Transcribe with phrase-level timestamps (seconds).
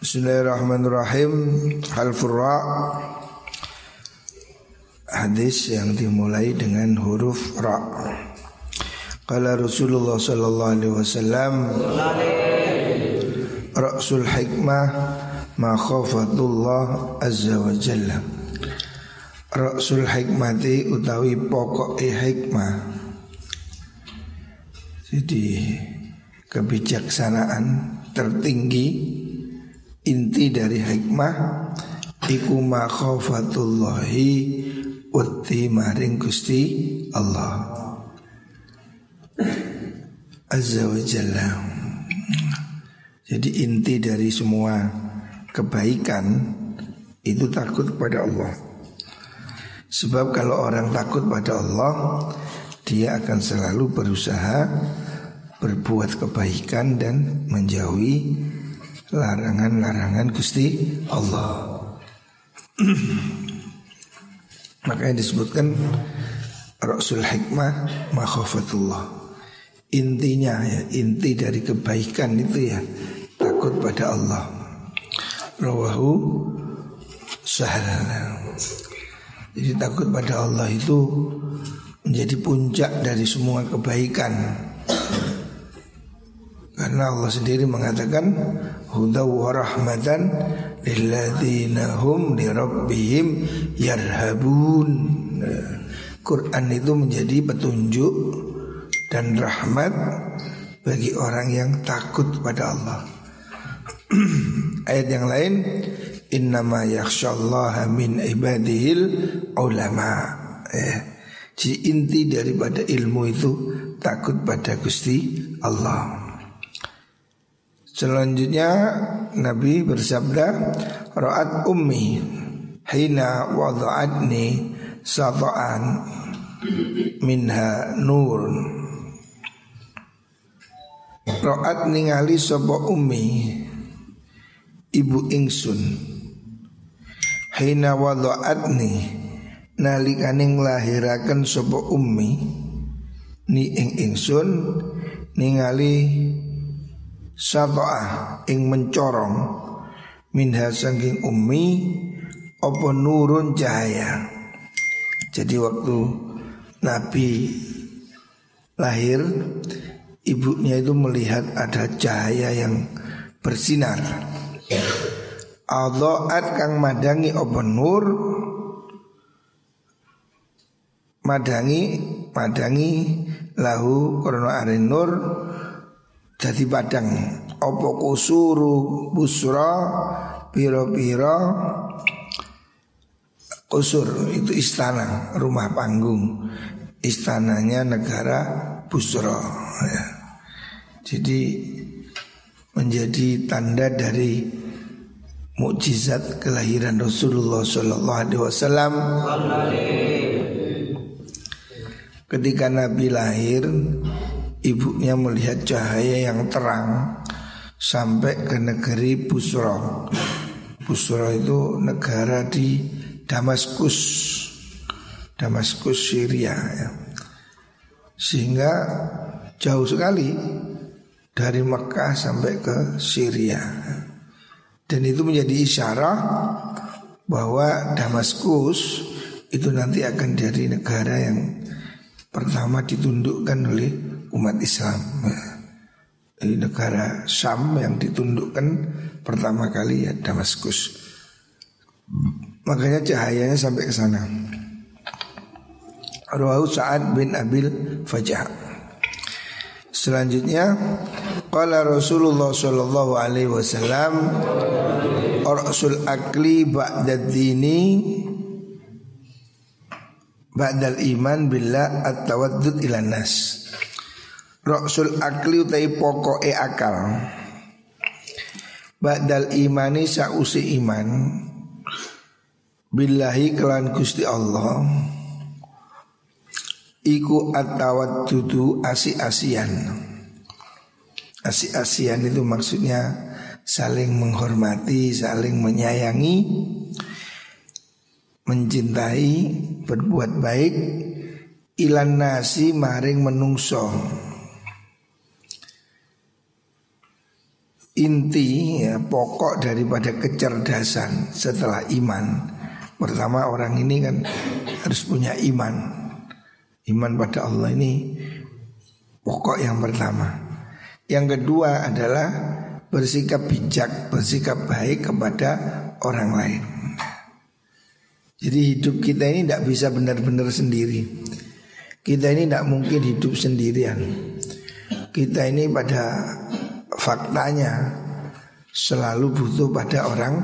[0.00, 1.32] Bismillahirrahmanirrahim.
[1.92, 2.56] Hal furra
[5.04, 7.76] Hadis yang dimulai dengan huruf ra.
[9.28, 11.52] Kala Rasulullah sallallahu alaihi wasallam
[13.76, 14.84] Ra'sul hikmah
[15.60, 18.24] ma khafatullah azza wa jalla.
[19.52, 22.72] Ra'sul hikmati utawi pokok hikmah.
[25.12, 25.76] Jadi
[26.48, 27.64] kebijaksanaan
[28.16, 29.19] tertinggi
[30.04, 31.34] inti dari hikmah
[32.24, 34.32] iku ma khafatullahi
[35.12, 36.62] uti maring Gusti
[37.12, 37.68] Allah.
[40.50, 41.48] Azza wa Jalla.
[43.30, 44.74] Jadi inti dari semua
[45.54, 46.26] kebaikan
[47.22, 48.50] itu takut kepada Allah.
[49.90, 52.22] Sebab kalau orang takut pada Allah
[52.86, 54.70] Dia akan selalu berusaha
[55.58, 58.38] Berbuat kebaikan dan menjauhi
[59.10, 60.78] Larangan-larangan Gusti
[61.10, 61.82] Allah.
[64.88, 65.76] Makanya disebutkan
[66.80, 69.04] Rasul Hikmah Makhofatullah
[69.92, 72.80] Intinya ya Inti dari kebaikan itu ya
[73.36, 74.48] Takut pada Allah.
[75.60, 76.12] Rawahu
[77.44, 77.84] Sahal
[79.50, 81.10] jadi takut pada Allah itu
[82.06, 84.30] menjadi puncak dari semua kebaikan.
[86.80, 88.32] Karena Allah sendiri mengatakan
[88.88, 90.32] huda wa rahmatan
[90.80, 93.26] lilladzina hum li rabbihim
[93.76, 94.88] yarhabun.
[96.24, 98.14] Quran itu menjadi petunjuk
[99.12, 99.92] dan rahmat
[100.80, 103.04] bagi orang yang takut pada Allah.
[104.90, 105.52] Ayat yang lain
[106.34, 109.02] Innama yakhshallaha min ibadihil
[109.54, 110.10] ulama
[110.66, 110.98] eh,
[111.54, 113.52] Jadi inti daripada ilmu itu
[114.02, 116.19] Takut pada Gusti Allah
[118.00, 118.96] Selanjutnya
[119.36, 120.72] Nabi bersabda
[121.12, 122.16] Ra'at ummi
[122.88, 124.72] Hina wada'adni
[125.04, 126.08] Sata'an
[127.20, 128.56] Minha nurun.
[131.28, 133.52] Ra'at ningali sopo ummi?
[134.96, 135.80] Ibu ingsun.
[137.60, 138.92] Hina wada'atni
[139.76, 142.32] Nalikane nglahiraken sapa ummi?
[143.52, 144.48] Ni ing ingsun
[145.36, 145.96] Ningali
[147.40, 149.36] Sato'ah ing mencorong.
[150.36, 151.64] Minha sangking ummi
[152.60, 154.28] Apa nurun cahaya.
[155.32, 155.96] Jadi waktu
[156.84, 157.28] Nabi
[158.76, 159.24] lahir
[160.20, 162.84] Ibunya itu melihat ada cahaya yang
[163.40, 163.96] bersinar.
[165.64, 168.04] Adha'at kang madangi apa nur?
[171.24, 171.82] Madangi
[172.36, 172.92] Madangi
[173.56, 175.10] Lahu korona are nur
[176.40, 177.08] Jadi padang
[177.60, 179.70] Apa kusuru Busra
[180.48, 181.36] Piro-piro
[183.68, 186.48] Kusur itu istana Rumah panggung
[187.04, 188.40] Istananya negara
[188.88, 189.36] Busra
[189.84, 190.04] ya.
[191.04, 191.40] Jadi
[192.70, 194.46] Menjadi tanda dari
[195.60, 198.92] mukjizat kelahiran Rasulullah Shallallahu Alaihi Wasallam.
[202.30, 203.68] Ketika Nabi lahir,
[204.60, 207.20] ibunya melihat cahaya yang terang
[207.80, 210.04] sampai ke negeri Busra.
[210.84, 212.80] Busra itu negara di
[213.24, 213.98] Damaskus,
[215.38, 216.52] Damaskus Syria.
[216.52, 216.88] Ya.
[218.20, 218.72] Sehingga
[219.56, 220.34] jauh sekali
[221.32, 223.62] dari Mekah sampai ke Syria.
[224.84, 226.20] Dan itu menjadi isyarat
[227.30, 229.06] bahwa Damaskus
[229.54, 231.38] itu nanti akan jadi negara yang
[232.30, 235.00] pertama ditundukkan oleh umat Islam.
[236.40, 238.66] Ini negara Syam yang ditundukkan
[239.20, 240.96] pertama kali ya Damaskus.
[242.64, 244.24] Makanya cahayanya sampai ke sana.
[246.30, 247.68] Rawahu Sa'ad bin Abil
[248.06, 248.46] Fajah.
[249.90, 250.80] Selanjutnya
[251.52, 254.32] Qala Rasulullah sallallahu alaihi wasallam
[255.44, 258.16] Rasul akli ba'dad dini
[260.56, 263.59] Ba'dal iman billah at-tawaddud ila nas
[264.60, 265.88] Rasul akli utai
[266.44, 266.96] e akal.
[269.00, 271.08] Ba'dal imani sa'usi iman.
[272.92, 274.84] Billahi kelan Gusti Allah.
[277.00, 279.72] Iku at-tawaddudu asi-asian.
[281.40, 283.32] Asi-asian itu maksudnya
[283.64, 286.36] saling menghormati, saling menyayangi,
[288.44, 289.32] mencintai,
[289.88, 290.74] berbuat baik,
[291.80, 293.88] ilan nasi maring menungso.
[298.00, 302.48] Inti ya pokok daripada kecerdasan setelah iman.
[302.96, 304.24] Pertama orang ini kan
[304.84, 305.74] harus punya iman.
[306.88, 308.16] Iman pada Allah ini
[309.20, 310.32] pokok yang pertama.
[311.06, 312.28] Yang kedua adalah
[312.88, 315.50] bersikap bijak, bersikap baik kepada
[316.02, 316.62] orang lain.
[318.40, 321.04] Jadi hidup kita ini tidak bisa benar-benar sendiri.
[322.00, 324.00] Kita ini tidak mungkin hidup sendirian.
[325.12, 326.24] Kita ini pada
[327.00, 327.96] faktanya
[328.68, 330.34] selalu butuh pada orang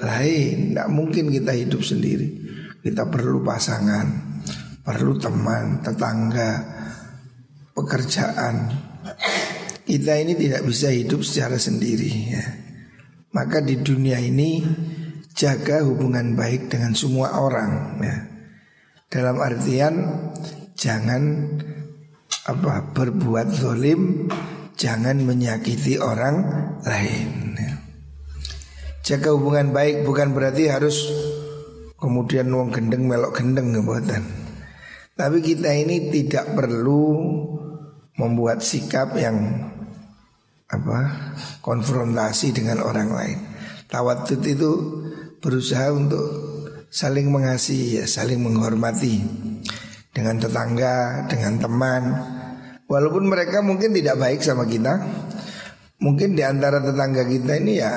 [0.00, 0.72] lain.
[0.72, 2.28] Tidak mungkin kita hidup sendiri.
[2.80, 4.40] Kita perlu pasangan,
[4.80, 6.64] perlu teman, tetangga,
[7.76, 8.72] pekerjaan.
[9.86, 12.10] Kita ini tidak bisa hidup secara sendiri.
[12.32, 12.44] Ya.
[13.36, 14.64] Maka di dunia ini
[15.36, 18.00] jaga hubungan baik dengan semua orang.
[18.02, 18.16] Ya.
[19.06, 19.94] Dalam artian
[20.74, 21.22] jangan
[22.46, 24.30] apa berbuat zolim,
[24.76, 26.44] jangan menyakiti orang
[26.84, 27.56] lain.
[29.06, 31.08] Jaga hubungan baik bukan berarti harus
[31.96, 34.22] kemudian wong gendeng melok gendeng ngebuatan.
[35.16, 37.04] Tapi kita ini tidak perlu
[38.20, 39.38] membuat sikap yang
[40.66, 40.98] apa
[41.62, 43.38] konfrontasi dengan orang lain.
[43.86, 44.72] Tawatut itu
[45.38, 46.26] berusaha untuk
[46.90, 49.22] saling mengasihi ya, saling menghormati
[50.10, 52.02] dengan tetangga, dengan teman.
[52.86, 54.94] Walaupun mereka mungkin tidak baik sama kita,
[55.98, 57.92] mungkin di antara tetangga kita ini ya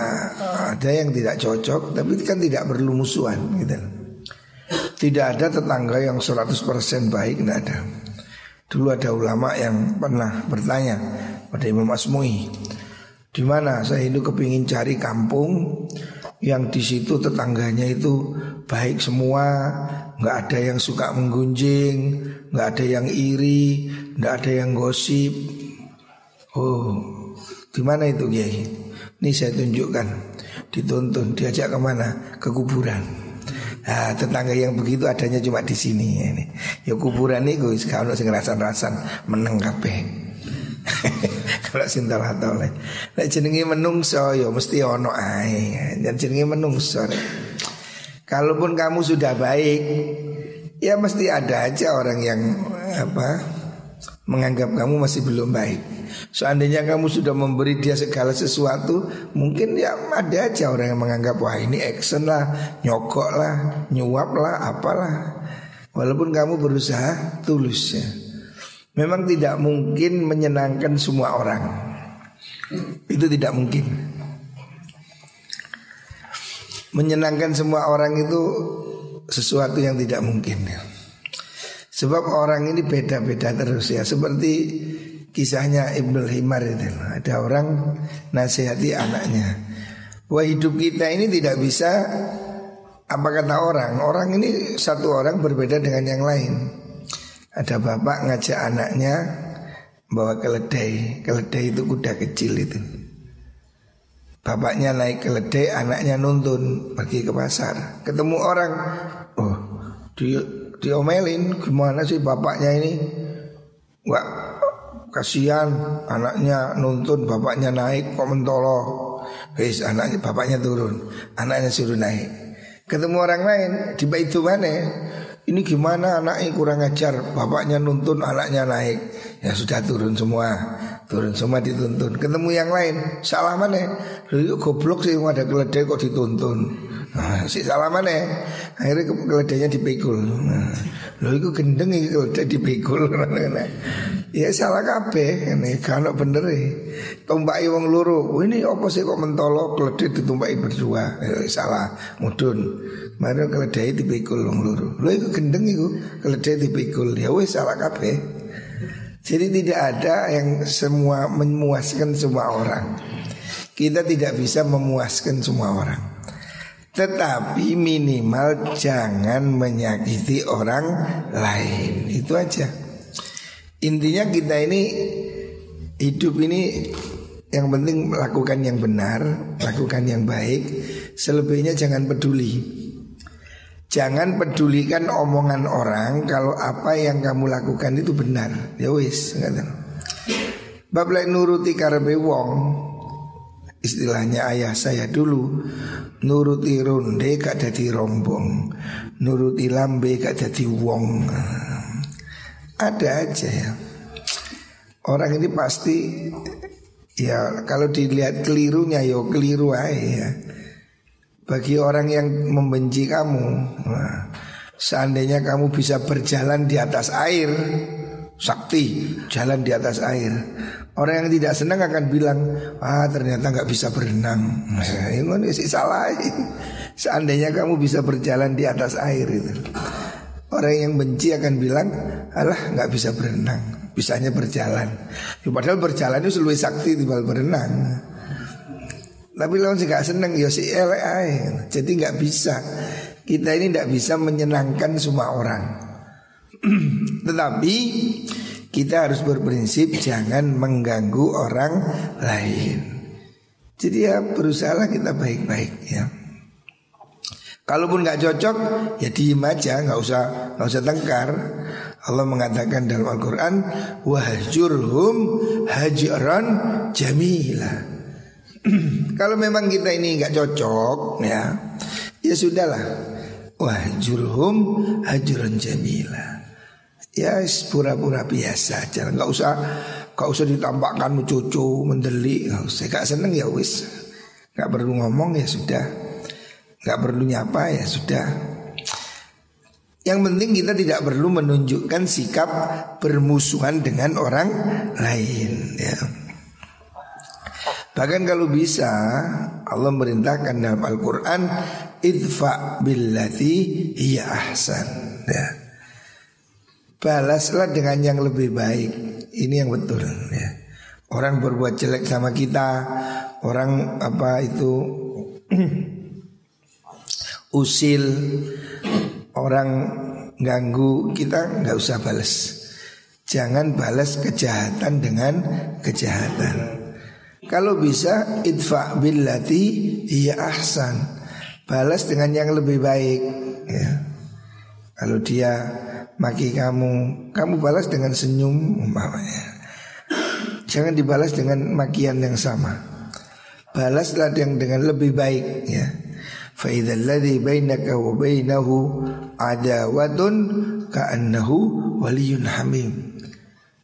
[0.74, 3.77] ada yang tidak cocok, tapi kan tidak perlu musuhan gitu.
[5.00, 7.77] Tidak ada tetangga yang 100% baik, tidak ada.
[8.69, 10.97] Dulu ada ulama yang pernah bertanya
[11.50, 12.50] pada Imam Asmui,
[13.30, 15.85] di mana saya itu kepingin cari kampung
[16.42, 18.38] yang di situ tetangganya itu
[18.69, 19.45] baik semua,
[20.21, 21.97] nggak ada yang suka menggunjing,
[22.53, 23.89] nggak ada yang iri,
[24.19, 25.31] nggak ada yang gosip.
[26.60, 26.92] Oh,
[27.71, 28.68] di mana itu Kiai?
[29.19, 30.07] Ini saya tunjukkan,
[30.75, 32.36] dituntun, diajak ke mana?
[32.36, 33.00] Ke kuburan.
[33.88, 36.44] Nah, tetangga yang begitu adanya cuma di sini ini.
[36.83, 38.92] Ya kuburan itu kalau sing rasan-rasan
[39.31, 40.27] meneng kabeh.
[41.69, 42.25] Kalau sintal
[42.57, 42.74] lain.
[43.13, 46.01] Nek jenenge menungso ya mesti ono ae.
[46.01, 47.06] Dan jenenge menungso.
[48.25, 49.81] Kalaupun kamu sudah baik,
[50.81, 52.42] ya mesti ada aja orang yang
[52.89, 53.58] apa
[54.29, 55.81] menganggap kamu masih belum baik.
[56.29, 61.57] Seandainya kamu sudah memberi dia segala sesuatu, mungkin ya ada aja orang yang menganggap wah
[61.57, 63.55] ini action lah, nyokok lah,
[63.89, 65.13] nyuap lah, apalah.
[65.97, 68.05] Walaupun kamu berusaha tulus ya.
[68.93, 71.63] Memang tidak mungkin menyenangkan semua orang.
[73.09, 73.89] Itu tidak mungkin
[76.93, 78.41] menyenangkan semua orang itu
[79.29, 80.69] sesuatu yang tidak mungkin.
[81.99, 84.07] Sebab orang ini beda-beda terus ya.
[84.07, 84.51] Seperti
[85.35, 86.87] kisahnya Ibnul Himar itu.
[86.95, 87.67] Ada orang
[88.31, 89.67] nasihati anaknya.
[90.31, 92.07] Wah hidup kita ini tidak bisa
[93.03, 93.99] apa kata orang.
[93.99, 96.53] Orang ini satu orang berbeda dengan yang lain.
[97.51, 99.15] Ada bapak ngajak anaknya
[100.07, 101.19] bawa keledai.
[101.19, 102.79] Keledai itu kuda kecil itu.
[104.39, 108.01] Bapaknya naik keledai, anaknya nuntun pergi ke pasar.
[108.07, 108.71] Ketemu orang,
[109.35, 109.55] oh
[110.15, 110.39] dia
[110.79, 112.91] diomelin gimana sih bapaknya ini?
[114.07, 114.25] Wah
[115.13, 115.69] kasihan
[116.07, 119.07] anaknya nuntun bapaknya naik kok mentolo.
[119.59, 121.05] Wis anaknya bapaknya turun,
[121.37, 122.27] anaknya suruh naik.
[122.89, 124.73] Ketemu orang lain di itu mana?
[125.49, 129.01] Ini gimana anaknya kurang ajar Bapaknya nuntun anaknya naik
[129.42, 130.54] Ya sudah turun semua
[131.09, 132.21] Turun semua dituntun.
[132.21, 133.97] Ketemu yang lain Salah mana?
[134.30, 136.69] Lalu goblok sih ada keledai kok dituntun.
[137.18, 138.13] Nah, Si salah mana?
[138.78, 140.21] Akhirnya keledainya dipikul.
[140.21, 140.69] Nah,
[141.25, 143.09] Lalu itu gendeng ini keledai dipikul.
[144.30, 145.49] Ya salah kabeh.
[145.57, 146.61] Ini kalau bener e.
[147.25, 151.18] Tombaki wong luru oh, Ini apa sih kok mentolo keledai ditumpaki berdua?
[151.25, 151.97] Ya, Salah.
[152.21, 152.85] Mudun.
[153.18, 155.66] Mari keledai dipikul wong luru Lalu itu gendeng
[156.21, 157.18] keledai dipikul.
[157.18, 158.39] Ya wes salah kabeh
[159.19, 162.85] jadi tidak ada yang semua memuaskan semua orang.
[163.76, 166.02] Kita tidak bisa memuaskan semua orang.
[166.95, 170.85] Tetapi minimal jangan menyakiti orang
[171.31, 172.11] lain.
[172.11, 172.68] Itu aja.
[173.80, 174.81] Intinya kita ini
[175.95, 176.92] hidup ini
[177.49, 179.21] yang penting melakukan yang benar,
[179.64, 180.68] lakukan yang baik,
[181.16, 182.79] selebihnya jangan peduli.
[183.89, 188.77] Jangan pedulikan omongan orang kalau apa yang kamu lakukan itu benar.
[188.77, 189.33] Ya wis,
[190.89, 192.49] Bab nuruti karbe wong
[193.79, 195.61] Istilahnya ayah saya dulu
[196.25, 198.73] Nuruti ronde gak jadi rombong
[199.21, 201.29] Nuruti lambe gak jadi wong
[202.81, 203.69] Ada aja ya
[205.05, 205.97] Orang ini pasti
[207.19, 210.29] Ya kalau dilihat kelirunya yo ya keliru aja ya.
[211.49, 213.45] Bagi orang yang membenci kamu
[213.89, 214.29] nah,
[214.77, 217.49] Seandainya kamu bisa berjalan di atas air
[218.39, 220.31] Sakti jalan di atas air.
[220.95, 222.39] Orang yang tidak senang akan bilang
[222.79, 224.63] Ah ternyata nggak bisa berenang.
[224.79, 226.07] Nah, Ini sih salah.
[227.03, 229.51] Seandainya kamu bisa berjalan di atas air itu.
[230.56, 231.91] Orang yang benci akan bilang
[232.31, 233.91] Alah nggak bisa berenang.
[233.91, 234.87] Bisanya berjalan.
[235.44, 237.71] Ya, Padahal berjalan itu lebih sakti dibanding berenang
[239.39, 241.63] tapi lawan sih gak seneng ya si LAI.
[241.71, 242.59] Jadi nggak bisa.
[243.23, 245.63] Kita ini tidak bisa menyenangkan semua orang.
[247.25, 247.75] Tetapi
[248.67, 251.73] kita harus berprinsip jangan mengganggu orang
[252.19, 252.77] lain.
[253.79, 256.03] Jadi ya berusaha kita baik-baik ya.
[257.63, 258.57] Kalaupun nggak cocok
[258.99, 260.23] ya diem aja, nggak usah
[260.59, 261.29] nggak usah tengkar.
[262.11, 263.55] Allah mengatakan dalam Al-Quran
[264.03, 265.15] wahjurhum
[265.71, 266.45] hajran
[266.91, 267.98] jamila.
[269.19, 271.44] Kalau memang kita ini nggak cocok ya,
[272.19, 272.83] ya sudahlah.
[273.59, 274.56] Wah jurhum
[275.04, 276.39] hajuran jamila.
[277.11, 279.51] Ya pura-pura biasa aja, nggak usah
[280.16, 282.87] nggak usah ditampakkan cucu mendeli, nggak usah.
[282.87, 283.83] Gak seneng ya wis,
[284.56, 285.83] nggak perlu ngomong ya sudah,
[286.80, 288.25] nggak perlu nyapa ya sudah.
[290.07, 292.49] Yang penting kita tidak perlu menunjukkan sikap
[293.04, 294.47] bermusuhan dengan orang
[294.95, 295.75] lain.
[295.75, 296.19] Ya.
[297.99, 298.87] Bahkan kalau bisa
[299.68, 301.51] Allah merintahkan dalam Al-Quran
[301.99, 303.56] Idfa billati
[303.91, 304.87] hiya ahsan
[305.27, 305.45] ya.
[306.95, 308.91] Balaslah dengan yang lebih baik
[309.35, 309.99] Ini yang betul
[310.31, 310.49] ya.
[311.11, 312.87] Orang berbuat jelek sama kita
[313.44, 314.73] Orang apa itu
[317.59, 318.03] Usil
[319.35, 319.69] Orang
[320.39, 322.63] ganggu kita nggak usah balas
[323.27, 325.33] Jangan balas kejahatan dengan
[325.83, 326.79] kejahatan
[327.47, 329.63] kalau bisa idfa billati
[330.11, 331.21] iya ahsan.
[331.63, 333.21] Balas dengan yang lebih baik
[333.69, 333.89] ya.
[334.99, 335.53] Kalau dia
[336.19, 336.91] maki kamu,
[337.31, 339.55] kamu balas dengan senyum umpamanya.
[340.67, 342.75] Jangan dibalas dengan makian yang sama.
[343.71, 345.87] Balaslah yang dengan lebih baik ya.
[346.59, 349.07] Fa idzal ladzi bainaka wa bainahu
[349.39, 350.35] adawatun
[350.91, 351.57] ka'annahu
[352.03, 353.08] waliyun hamim.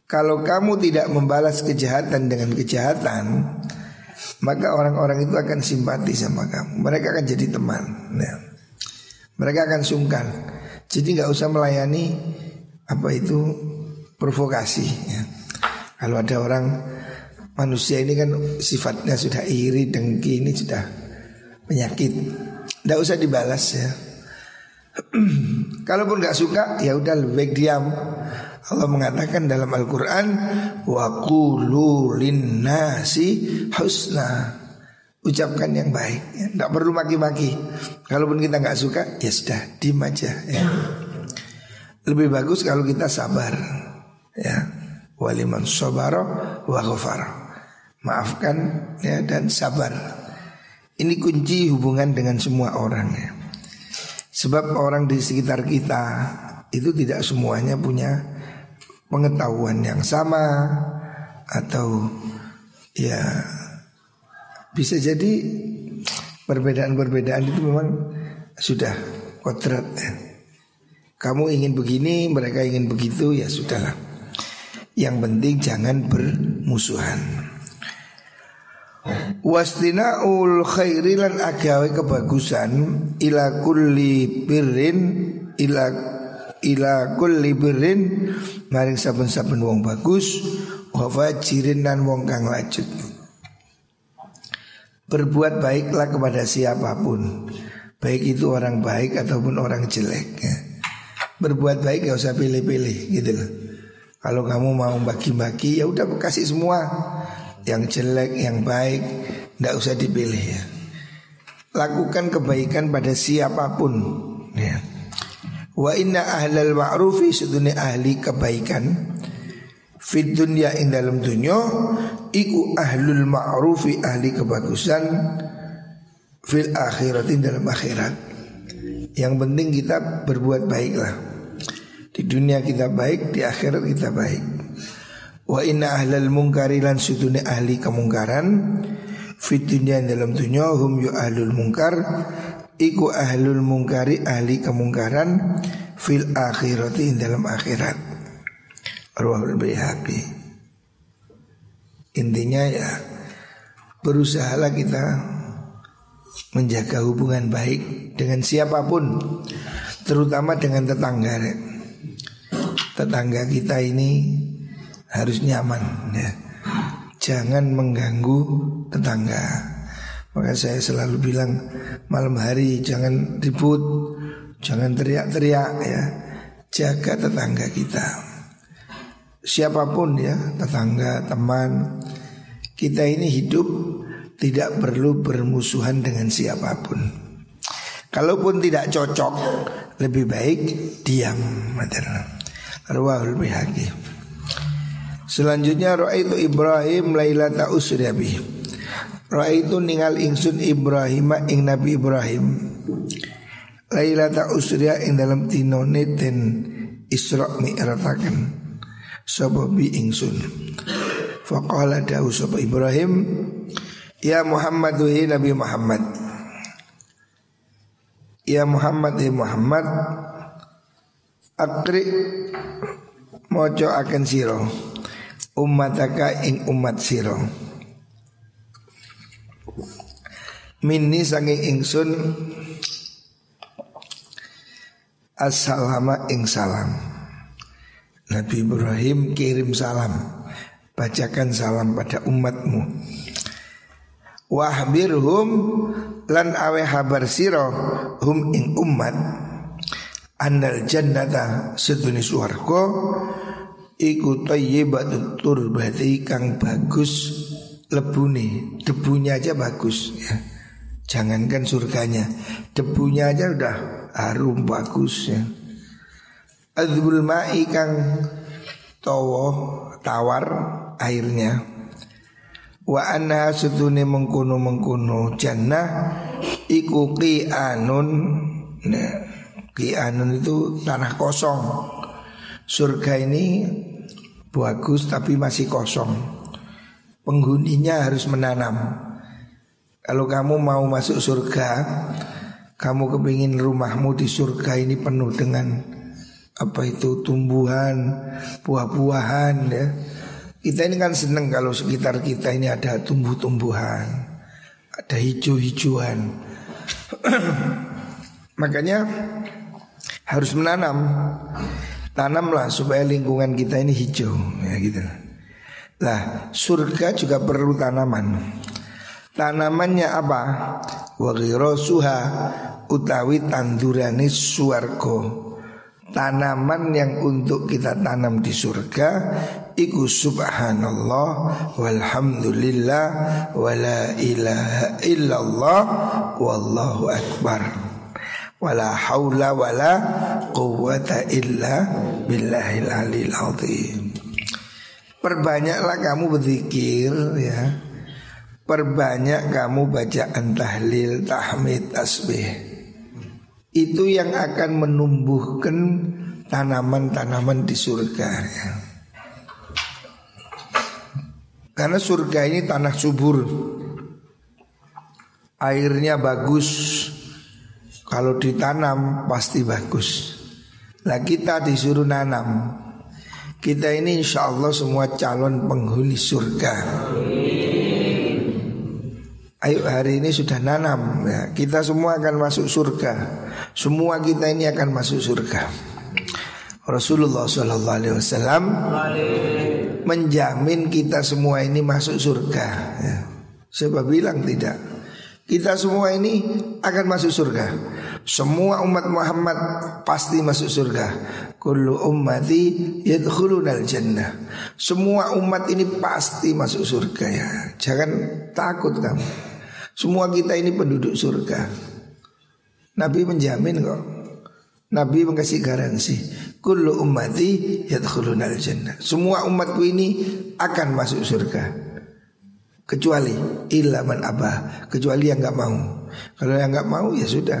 [0.06, 3.42] Kalau kamu tidak membalas kejahatan dengan kejahatan,
[4.38, 6.78] maka orang-orang itu akan simpati sama kamu.
[6.78, 7.82] Mereka akan jadi teman.
[8.14, 8.34] Ya.
[9.34, 10.26] Mereka akan sungkan.
[10.86, 12.14] Jadi nggak usah melayani
[12.86, 13.38] apa itu
[14.14, 14.86] provokasi.
[14.86, 15.22] Ya.
[15.98, 16.64] Kalau ada orang
[17.58, 18.30] manusia ini kan
[18.62, 20.86] sifatnya sudah iri, dengki, ini sudah
[21.66, 22.12] penyakit.
[22.86, 23.88] Tidak usah dibalas ya.
[25.88, 27.84] Kalaupun nggak suka, ya udah lebih baik diam.
[28.66, 30.26] Allah mengatakan dalam Al-Quran
[30.86, 33.28] Wa qulu linnasi
[33.70, 34.58] husna.
[35.22, 36.46] Ucapkan yang baik ya.
[36.54, 37.54] Tidak perlu maki-maki.
[38.06, 40.62] Kalaupun kita nggak suka Ya sudah, dim aja ya.
[42.06, 43.54] Lebih bagus kalau kita sabar
[44.34, 44.70] Ya.
[45.16, 46.22] Waliman sobaro
[46.68, 46.80] wa
[48.06, 48.56] Maafkan
[49.00, 49.90] ya dan sabar.
[50.96, 53.30] Ini kunci hubungan dengan semua orang ya.
[54.36, 56.02] Sebab orang di sekitar kita
[56.68, 58.35] Itu tidak semuanya punya
[59.06, 60.66] pengetahuan yang sama
[61.46, 62.10] atau
[62.96, 63.22] ya
[64.74, 65.32] bisa jadi
[66.46, 67.88] perbedaan-perbedaan itu memang
[68.56, 68.94] sudah
[69.42, 70.12] kodrat ya.
[71.16, 73.96] Kamu ingin begini, mereka ingin begitu, ya sudahlah.
[74.92, 77.20] Yang penting jangan bermusuhan.
[79.40, 82.70] Wastina'ul khairi lan agawe kebagusan
[83.22, 84.98] ila kulli birrin
[86.64, 88.32] ila kulli birrin
[88.72, 90.40] maring saben-saben wong bagus
[90.96, 92.86] wa fajirin dan wong kang lacut.
[95.06, 97.46] Berbuat baiklah kepada siapa pun
[98.02, 100.54] Baik itu orang baik ataupun orang jelek ya.
[101.38, 103.50] Berbuat baik gak usah pilih-pilih gitu loh
[104.18, 106.90] Kalau kamu mau bagi-bagi ya udah kasih semua
[107.62, 109.02] Yang jelek, yang baik
[109.62, 110.62] Gak usah dipilih ya
[111.76, 113.94] Lakukan kebaikan pada siapa pun
[114.58, 114.95] ya.
[115.76, 119.12] Wa inna ahlal ma'rufi sedunia ahli kebaikan
[120.00, 121.56] Fit dunia ing dalam dunia
[122.32, 125.04] Iku ahlul ma'rufi ahli kebagusan
[126.46, 128.14] Fil akhirat dalam akhirat.
[129.18, 131.18] Yang penting kita berbuat baiklah.
[132.14, 134.44] Di dunia kita baik, di akhirat kita baik.
[135.42, 138.46] Wa inna ahlal mungkari lan sedunia ahli kemungkaran
[139.36, 141.94] Fit dunia dalam dunia hum yu ahlul mungkar
[142.76, 145.60] Iku ahlul mungkari ahli kemungkaran
[145.96, 147.96] Fil akhirati dalam akhirat
[149.16, 150.20] Ruhul Bihaqi
[152.16, 152.88] Intinya ya
[154.00, 155.04] berusahalah kita
[156.56, 159.20] menjaga hubungan baik dengan siapa pun,
[160.08, 161.36] terutama dengan tetangga.
[162.96, 164.40] Tetangga kita ini
[165.12, 166.30] harus nyaman ya.
[167.20, 168.40] Jangan mengganggu
[168.88, 169.75] tetangga.
[170.36, 171.64] Maka saya selalu bilang
[172.12, 173.80] malam hari jangan ribut,
[174.60, 176.02] jangan teriak-teriak ya.
[176.68, 178.04] Jaga tetangga kita.
[179.40, 182.04] Siapa pun ya, tetangga, teman,
[182.76, 183.64] kita ini hidup
[184.36, 187.00] tidak perlu bermusuhan dengan siapa pun.
[188.12, 189.34] Kalaupun tidak cocok,
[190.04, 190.60] lebih baik
[191.00, 191.40] diam.
[192.86, 193.88] Rawahul Bihaqi.
[195.26, 198.55] Selanjutnya roa itu Ibrahim lailata usriabi.
[199.26, 202.44] Roa itu ningal ingsun Ibrahim ing Nabi Ibrahim.
[203.90, 206.36] Lailata usria ing dalam tinone ten
[207.10, 208.36] Isra mi'rataken.
[209.26, 210.36] Sapa bi ingsun.
[211.46, 213.22] Faqala dawu sapa Ibrahim
[214.18, 216.02] Ya Muhammad hi Nabi Muhammad
[218.42, 219.86] Ya Muhammad ya Muhammad
[221.54, 222.02] Akri
[223.46, 224.66] Mojo akan siro
[225.54, 227.65] Umataka ing umat siro
[230.84, 232.10] Minni sanging ingsun
[235.36, 236.96] Assalama ing salam.
[238.32, 240.16] Nabi Ibrahim kirim salam.
[240.96, 243.04] Bacakan salam pada umatmu.
[244.48, 245.48] Wahbirhum
[246.24, 247.68] lan awe habar siro
[248.24, 249.12] hum ing umat.
[250.40, 252.82] Andal jannata seduni suarko
[253.96, 257.45] Iku tayyibatut turbati kang bagus
[257.90, 260.34] lebuni Debunya aja bagus ya.
[261.06, 262.26] Jangankan surganya
[262.74, 263.76] Debunya aja udah
[264.16, 265.42] harum bagus ya.
[266.76, 268.20] Adzbul ma'i kang
[269.00, 269.48] towo
[270.04, 270.44] tawar
[271.00, 271.64] airnya.
[272.84, 276.12] Wa anna sutune mengkuno mengkuno jannah
[276.68, 278.08] iku qianun.
[278.92, 279.12] Nah,
[279.72, 281.60] qianun itu tanah kosong.
[282.68, 283.64] Surga ini
[284.52, 286.35] bagus tapi masih kosong
[287.26, 289.02] penghuninya harus menanam
[290.06, 291.70] kalau kamu mau masuk surga
[292.76, 295.96] kamu kepingin rumahmu di surga ini penuh dengan
[296.56, 298.16] apa itu tumbuhan,
[298.64, 299.86] buah-buahan ya.
[300.60, 304.04] Kita ini kan seneng kalau sekitar kita ini ada tumbuh-tumbuhan,
[304.92, 306.32] ada hijau-hijauan.
[308.60, 309.04] Makanya
[310.28, 310.96] harus menanam.
[312.16, 314.32] Tanamlah supaya lingkungan kita ini hijau
[314.64, 315.25] ya gitu.
[315.96, 318.26] Lah, surga juga perlu tanaman.
[319.32, 320.42] Tanamannya apa?
[321.16, 321.32] Wa
[322.86, 325.46] utawi tandurane suarko
[326.14, 329.08] tanaman yang untuk kita tanam di surga
[329.76, 331.28] iku subhanallah
[331.76, 333.06] walhamdulillah
[333.52, 335.82] wala ilaha illallah
[336.40, 337.60] wallahu akbar
[338.62, 339.92] wala haula wala
[340.56, 341.84] quwata illa
[342.24, 344.05] billahil alil azim
[345.26, 347.82] perbanyaklah kamu berzikir ya.
[348.62, 352.46] Perbanyak kamu bacaan tahlil tahmid tasbih.
[353.74, 355.76] Itu yang akan menumbuhkan
[356.46, 358.70] tanaman-tanaman di surga ya.
[361.74, 363.36] Karena surga ini tanah subur.
[365.58, 366.68] Airnya bagus.
[368.06, 370.38] Kalau ditanam pasti bagus.
[371.06, 372.82] Nah kita disuruh nanam
[373.66, 376.74] Kita ini insya Allah semua calon penghuni surga
[379.66, 381.50] Ayo hari ini sudah nanam ya.
[381.50, 383.14] Kita semua akan masuk surga
[383.74, 385.66] Semua kita ini akan masuk surga
[386.86, 388.62] Rasulullah Sallallahu Alaihi Wasallam
[390.06, 392.66] menjamin kita semua ini masuk surga.
[393.02, 393.16] Ya.
[393.66, 394.78] Siapa bilang tidak?
[395.46, 396.42] Kita semua ini
[396.78, 397.66] akan masuk surga.
[398.22, 399.58] Semua umat Muhammad
[400.06, 401.06] pasti masuk surga.
[401.66, 404.38] Kullu ummati yadkhulunal jannah.
[404.78, 407.48] Semua umat ini pasti masuk surga ya.
[407.74, 408.10] Jangan
[408.54, 409.26] takut kamu.
[409.98, 411.66] Semua kita ini penduduk surga.
[413.02, 414.02] Nabi menjamin kok.
[414.94, 416.14] Nabi mengasih garansi.
[416.62, 418.94] Kullu ummati yadkhulunal jannah.
[419.02, 420.22] Semua umatku ini
[420.62, 421.66] akan masuk surga.
[422.86, 423.34] Kecuali
[423.74, 426.06] illa man abah, kecuali yang nggak mau.
[426.38, 427.58] Kalau yang nggak mau ya sudah.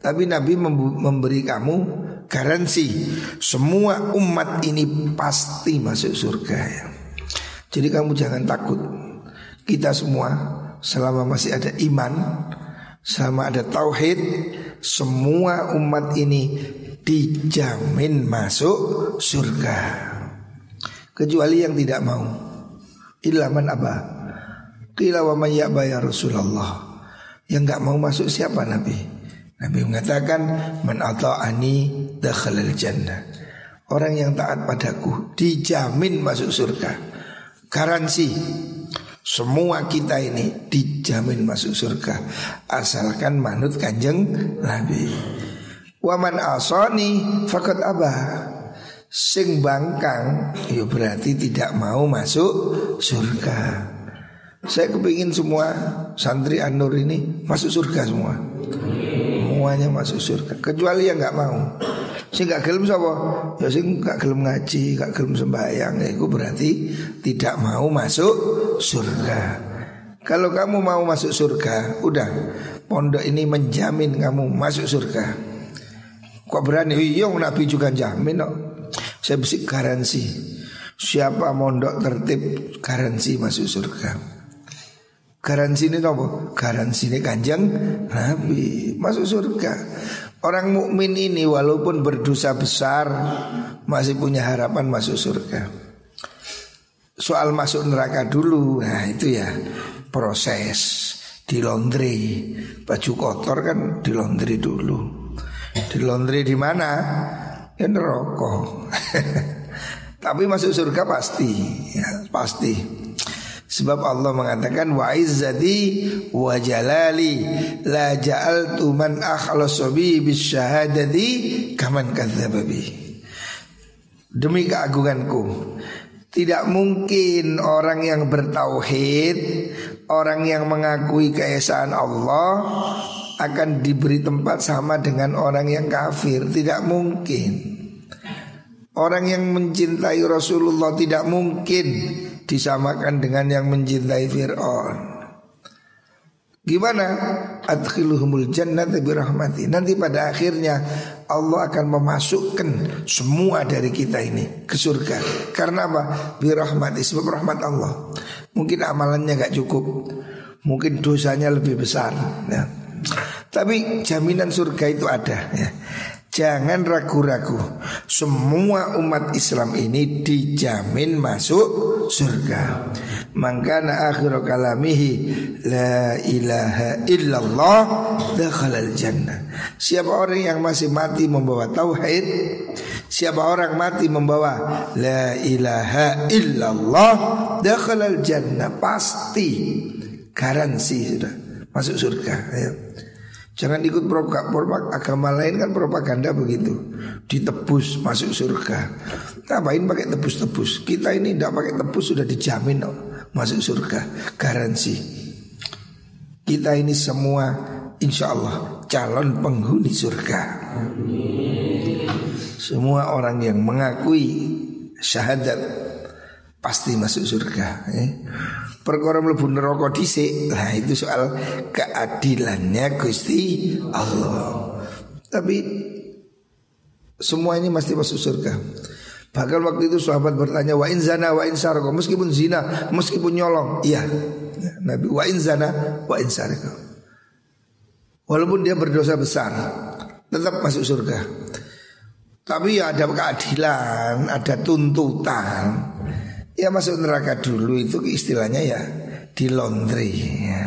[0.00, 6.84] Tapi Nabi memberi kamu garansi semua umat ini pasti masuk surga ya.
[7.74, 8.78] Jadi kamu jangan takut.
[9.64, 10.30] Kita semua
[10.84, 12.12] selama masih ada iman,
[13.00, 14.20] selama ada tauhid,
[14.84, 16.60] semua umat ini
[17.02, 18.76] dijamin masuk
[19.18, 19.78] surga.
[21.16, 22.24] Kecuali yang tidak mau.
[23.24, 23.94] Ilaman apa?
[24.94, 26.94] Qila wa may ya Rasulullah.
[27.48, 28.94] Yang enggak mau masuk siapa Nabi?
[29.58, 30.40] Nabi mengatakan
[30.84, 33.20] man ata'ani dakhalal jannah.
[33.92, 36.96] Orang yang taat padaku dijamin masuk surga.
[37.68, 38.32] Garansi
[39.20, 42.16] semua kita ini dijamin masuk surga
[42.72, 44.24] asalkan manut kanjeng
[44.64, 45.12] Nabi.
[46.00, 48.16] Waman asoni fakat abah
[49.12, 52.52] sing bangkang ya berarti tidak mau masuk
[53.00, 53.92] surga.
[54.64, 55.72] Saya kepingin semua
[56.16, 58.32] santri Anur ini masuk surga semua.
[59.64, 60.60] Semuanya masuk surga.
[60.60, 61.80] Kecuali yang nggak mau.
[62.34, 63.12] Sing gak gelem sapa?
[63.62, 66.70] Ya sing gak gelem ngaji, gak gelem sembahyang, ya itu berarti
[67.22, 68.34] tidak mau masuk
[68.82, 69.62] surga.
[70.26, 72.28] Kalau kamu mau masuk surga, udah
[72.90, 75.24] pondok ini menjamin kamu masuk surga.
[76.50, 76.98] Kok berani?
[76.98, 78.52] Iya, Nabi juga jamin kok.
[79.22, 80.24] Saya beri garansi.
[80.94, 82.42] Siapa mondok tertib
[82.82, 84.10] garansi masuk surga.
[85.44, 86.56] Garansi ini apa?
[86.56, 87.62] Garansi ini kanjeng
[88.08, 89.72] Nabi masuk surga.
[90.44, 93.08] Orang mukmin ini walaupun berdosa besar
[93.88, 95.72] masih punya harapan masuk surga.
[97.16, 99.48] Soal masuk neraka dulu, nah itu ya
[100.12, 100.78] proses
[101.48, 102.52] di laundry.
[102.84, 105.32] Baju kotor kan di laundry dulu.
[105.72, 106.90] Di laundry di mana?
[107.80, 108.52] Ya neraka.
[110.28, 111.52] Tapi masuk surga pasti,
[111.96, 113.03] ya pasti.
[113.74, 117.42] Sebab Allah mengatakan wa izzati wa jalali
[117.82, 121.26] la ja'altu man akhlasa bi bisyahadati
[121.74, 122.86] kaman kadzdzaba bi.
[124.30, 125.74] Demi keagunganku
[126.30, 129.38] tidak mungkin orang yang bertauhid,
[130.06, 132.62] orang yang mengakui keesaan Allah
[133.42, 136.46] akan diberi tempat sama dengan orang yang kafir.
[136.46, 137.74] Tidak mungkin.
[138.94, 141.86] Orang yang mencintai Rasulullah tidak mungkin
[142.44, 145.14] disamakan dengan yang mencintai Fir'aun.
[146.64, 147.06] Gimana?
[147.68, 149.68] Adkhiluhumul jannata birahmati.
[149.68, 150.80] Nanti pada akhirnya
[151.28, 152.68] Allah akan memasukkan
[153.04, 155.20] semua dari kita ini ke surga.
[155.52, 156.02] Karena apa?
[156.40, 158.08] Birahmati sebab rahmat Allah.
[158.56, 160.08] Mungkin amalannya gak cukup.
[160.64, 162.16] Mungkin dosanya lebih besar.
[162.48, 162.64] Ya.
[163.52, 165.52] Tapi jaminan surga itu ada.
[165.52, 165.68] Ya.
[166.34, 167.62] Jangan ragu-ragu.
[168.10, 172.90] Semua umat Islam ini dijamin masuk surga.
[173.38, 175.10] Mangkana akhiru kalamihi
[175.62, 177.82] La ilaha illallah
[178.34, 179.46] Dakhalal jannah.
[179.78, 182.26] Siapa orang yang masih mati membawa tauhid?
[183.06, 187.14] Siapa orang mati membawa La ilaha illallah
[187.62, 189.50] Dakhalal jannah Pasti
[190.34, 191.34] Garansi sudah
[191.70, 192.34] Masuk surga.
[192.58, 192.72] Ayo.
[193.54, 196.74] Jangan ikut propaganda agama lain kan propaganda begitu.
[197.30, 198.78] Ditebus masuk surga.
[199.46, 200.82] Ngapain pakai tebus-tebus?
[200.82, 202.96] Kita ini tidak pakai tebus sudah dijamin oh,
[203.30, 204.34] masuk surga.
[204.34, 204.98] Garansi.
[206.42, 207.54] Kita ini semua
[208.02, 210.40] insya Allah calon penghuni surga.
[212.58, 214.50] Semua orang yang mengakui
[214.98, 215.62] syahadat
[216.58, 217.86] pasti masuk surga.
[217.94, 218.10] Eh
[218.84, 220.52] perkara mlebu neraka dhisik.
[220.52, 221.32] Nah, itu soal
[221.72, 224.78] keadilannya Gusti Allah.
[225.32, 225.56] Tapi
[227.18, 228.52] semua ini mesti masuk surga.
[229.34, 233.82] Bahkan waktu itu sahabat bertanya wa in zana wa in sarqa meskipun zina, meskipun nyolong.
[233.82, 234.06] Iya.
[234.78, 235.68] Nabi wa in zana
[236.06, 236.70] wa in sarqa.
[238.30, 239.52] Walaupun dia berdosa besar,
[240.30, 241.18] tetap masuk surga.
[242.44, 245.93] Tapi ya ada keadilan, ada tuntutan.
[246.54, 248.80] Ya masuk neraka dulu itu istilahnya ya
[249.34, 250.14] di laundry
[250.46, 250.62] ya.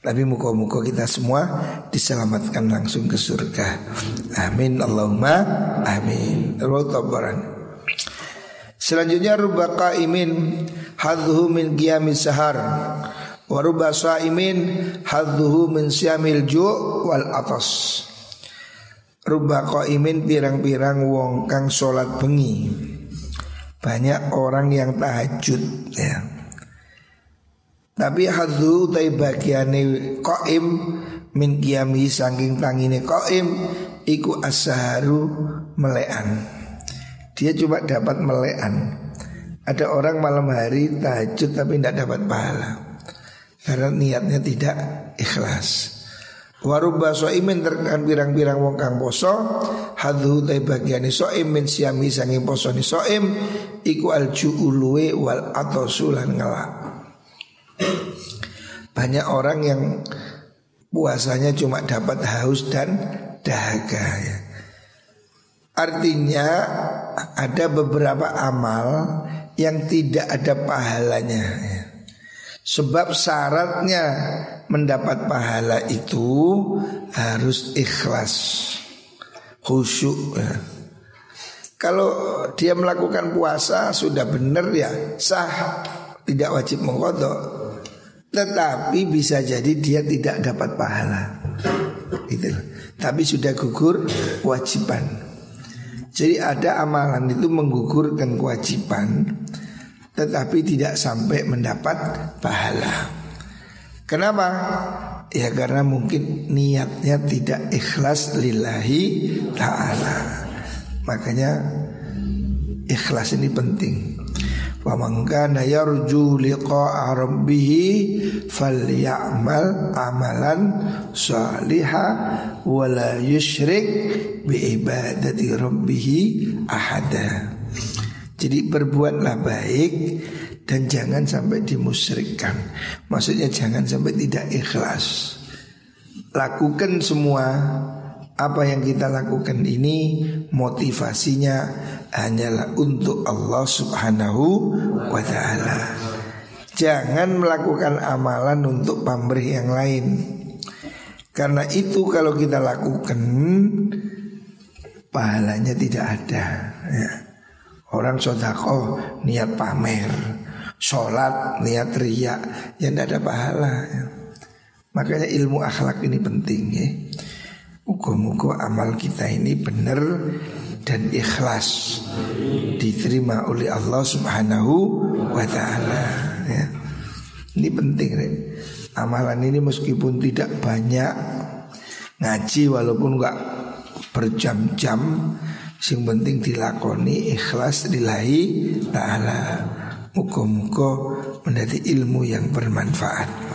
[0.00, 1.48] Tapi muka-muka kita semua
[1.88, 3.80] diselamatkan langsung ke surga.
[4.44, 5.40] Amin Allahumma
[5.88, 6.60] amin.
[8.76, 10.64] Selanjutnya rubba qaimin
[11.00, 12.56] hadhuhu min qiyamis sahar
[13.48, 14.68] wa rubba saimin
[15.04, 18.04] hadhuhu min siamil ju' wal atas.
[19.24, 22.89] Rubba qaimin pirang-pirang wong kang salat bengi
[23.80, 26.20] banyak orang yang tahajud ya.
[27.96, 30.66] Tapi hadzu tai bagiane qaim
[31.36, 33.44] min qiyami saking tangine qaim
[34.08, 35.28] iku asaharu
[35.76, 36.44] melean.
[37.36, 38.96] Dia cuma dapat melean.
[39.64, 42.90] Ada orang malam hari tahajud tapi tidak dapat pahala
[43.60, 44.76] karena niatnya tidak
[45.20, 45.99] ikhlas.
[46.60, 49.64] Warubba so'imin terkan pirang-pirang wong kang poso
[49.96, 53.24] Hadhu tay bagiani so'im min siami sanging poso ni so'im
[53.80, 56.72] Iku al ju'uluwe wal atosulan ngelak
[58.92, 59.80] Banyak orang yang
[60.90, 62.98] puasanya cuma dapat haus dan
[63.46, 64.36] dahaga ya.
[65.78, 66.48] Artinya
[67.38, 68.86] ada beberapa amal
[69.56, 71.82] yang tidak ada pahalanya ya.
[72.70, 74.04] Sebab syaratnya
[74.70, 76.54] mendapat pahala itu
[77.10, 78.34] harus ikhlas,
[79.66, 80.38] khusyuk.
[80.38, 80.54] Ya.
[81.74, 82.10] Kalau
[82.54, 84.86] dia melakukan puasa sudah benar ya
[85.18, 85.82] sah,
[86.22, 87.58] tidak wajib mengkodok.
[88.30, 91.22] Tetapi bisa jadi dia tidak dapat pahala.
[92.30, 92.54] Gitu.
[93.02, 94.06] Tapi sudah gugur
[94.46, 95.02] kewajiban.
[96.14, 99.26] Jadi ada amalan itu menggugurkan kewajiban
[100.20, 101.96] tetapi tidak sampai mendapat
[102.44, 103.08] pahala.
[104.04, 104.46] Kenapa?
[105.30, 110.42] Ya karena mungkin niatnya tidak ikhlas lillahi ta'ala
[111.06, 111.62] Makanya
[112.90, 114.18] ikhlas ini penting
[114.80, 117.68] Wa man kana yarju liqa'a rabbih
[118.48, 120.60] falyamal amalan
[121.12, 122.06] saliha
[122.64, 123.86] wa la yusyrik
[124.48, 126.06] bi ibadati rabbih
[126.64, 127.59] ahada.
[128.40, 129.92] Jadi berbuatlah baik
[130.64, 132.56] dan jangan sampai dimusyrikkan.
[133.12, 135.36] Maksudnya jangan sampai tidak ikhlas.
[136.32, 137.44] Lakukan semua
[138.40, 141.68] apa yang kita lakukan ini motivasinya
[142.16, 144.44] hanyalah untuk Allah Subhanahu
[145.12, 145.78] wa taala.
[146.72, 150.04] Jangan melakukan amalan untuk pamrih yang lain.
[151.36, 153.20] Karena itu kalau kita lakukan
[155.12, 156.44] pahalanya tidak ada
[156.88, 157.29] ya.
[157.90, 160.10] Orang sodako niat pamer
[160.78, 162.40] Sholat niat riak
[162.78, 164.02] Ya tidak ada pahala ya.
[164.94, 166.88] Makanya ilmu akhlak ini penting ya
[167.90, 169.98] Muka-muka amal kita ini benar
[170.86, 172.00] dan ikhlas
[172.78, 174.74] Diterima oleh Allah subhanahu
[175.34, 176.04] wa ta'ala
[176.46, 176.64] ya.
[177.58, 178.28] Ini penting ya.
[179.02, 181.10] Amalan ini meskipun tidak banyak
[182.22, 183.36] Ngaji walaupun enggak
[184.14, 185.00] berjam-jam
[185.80, 188.40] Sing penting dilakoni ikhlas lillahi
[188.92, 189.64] ta'ala.
[190.12, 190.90] Muka-muka
[191.48, 193.49] menjadi ilmu yang bermanfaat